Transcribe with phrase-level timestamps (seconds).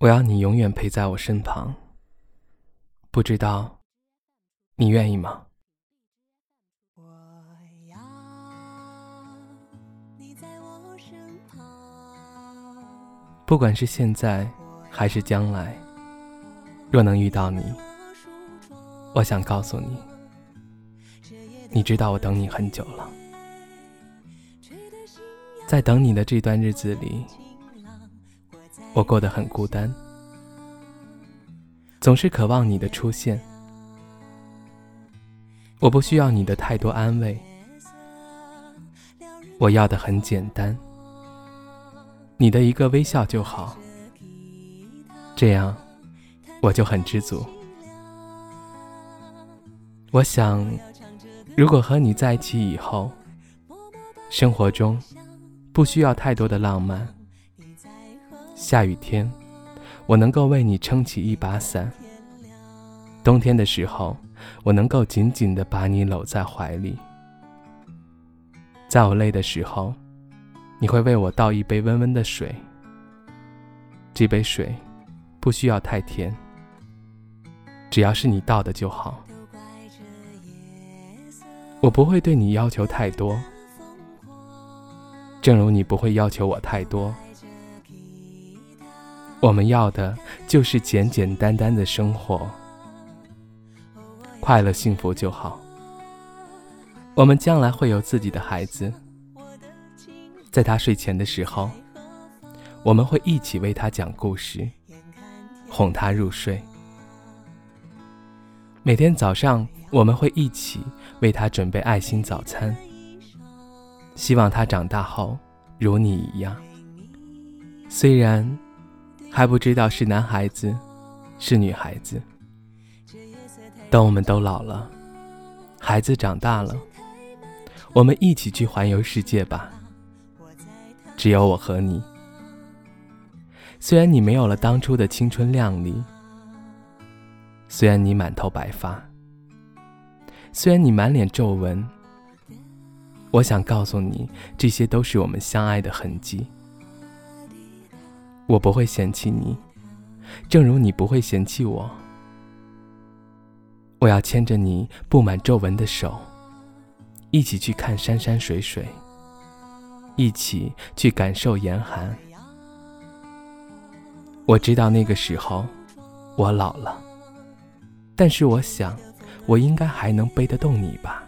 [0.00, 1.74] 我要你永远陪在我身旁，
[3.10, 3.82] 不知道
[4.76, 5.44] 你愿意吗？
[6.94, 7.02] 我
[7.86, 7.98] 要
[10.16, 11.62] 你在我身旁，
[13.46, 14.50] 不管是现在
[14.90, 15.76] 还是将来，
[16.90, 17.62] 若能遇到你，
[19.14, 19.98] 我想告诉你，
[21.70, 23.06] 你知道我等你很久了。
[25.66, 27.22] 在等你的这段日子里，
[28.92, 29.92] 我过得很孤单，
[32.00, 33.40] 总是渴望你的出现。
[35.78, 37.40] 我不需要你的太多安慰，
[39.58, 40.76] 我要的很简单，
[42.36, 43.76] 你的一个微笑就好，
[45.36, 45.74] 这样
[46.60, 47.46] 我就很知足。
[50.10, 50.68] 我想，
[51.56, 53.10] 如果和你在一起以后，
[54.30, 55.00] 生活中。
[55.72, 57.06] 不需要太多的浪漫。
[58.60, 59.28] 下雨天，
[60.04, 61.90] 我能够为你撑起一把伞；
[63.24, 64.14] 冬天的时候，
[64.62, 66.94] 我能够紧紧地把你搂在怀里。
[68.86, 69.94] 在我累的时候，
[70.78, 72.54] 你会为我倒一杯温温的水。
[74.12, 74.74] 这杯水
[75.40, 76.36] 不需要太甜，
[77.88, 79.24] 只要是你倒的就好。
[81.80, 83.40] 我不会对你要求太多。
[85.40, 87.14] 正如你不会要求我太多，
[89.40, 90.14] 我们要的
[90.46, 92.48] 就是简简单单的生活，
[94.38, 95.58] 快乐幸福就好。
[97.14, 98.92] 我们将来会有自己的孩子，
[100.50, 101.70] 在他睡前的时候，
[102.82, 104.68] 我们会一起为他讲故事，
[105.68, 106.62] 哄他入睡。
[108.82, 110.80] 每天早上，我们会一起
[111.20, 112.76] 为他准备爱心早餐。
[114.16, 115.38] 希望他长大后
[115.78, 116.54] 如你一样。
[117.88, 118.46] 虽然
[119.30, 120.74] 还不知道是男孩子
[121.38, 122.20] 是女孩子，
[123.88, 124.90] 等我们都老了，
[125.78, 126.76] 孩子长大了，
[127.92, 129.70] 我们一起去环游世界吧。
[131.16, 132.02] 只有我和你。
[133.78, 135.94] 虽然你没有了当初的青春靓丽，
[137.68, 139.02] 虽然你满头白发，
[140.52, 141.82] 虽然你满脸皱纹。
[143.30, 144.28] 我想告诉你，
[144.58, 146.46] 这些都是我们相爱的痕迹。
[148.50, 149.56] 我不会嫌弃你，
[150.48, 151.88] 正如你不会嫌弃我。
[154.00, 156.18] 我要牵着你布满皱纹的手，
[157.30, 158.84] 一起去看山山水水，
[160.16, 162.12] 一起去感受严寒。
[164.46, 165.64] 我知道那个时候
[166.36, 167.00] 我老了，
[168.16, 168.98] 但是我想，
[169.46, 171.22] 我应该还能背得动你吧。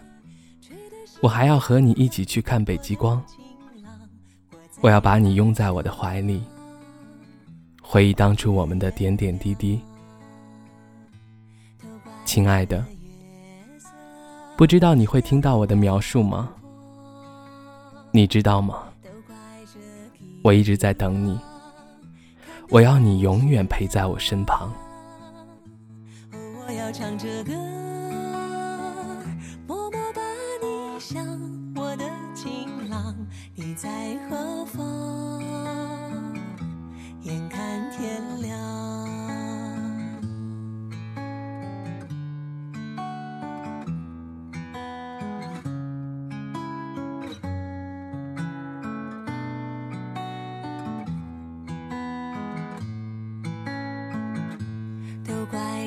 [1.21, 3.23] 我还要和你一起去看北极光。
[4.81, 6.43] 我要把你拥在我的怀里，
[7.93, 9.79] 回忆当初我们的点点滴滴。
[12.25, 12.83] 亲爱的，
[14.57, 16.51] 不知道你会听到我的描述吗？
[18.09, 18.85] 你知道吗？
[20.41, 21.39] 我一直在等你，
[22.71, 24.73] 我要你永远陪在我身旁。
[26.31, 27.82] 我要唱着歌。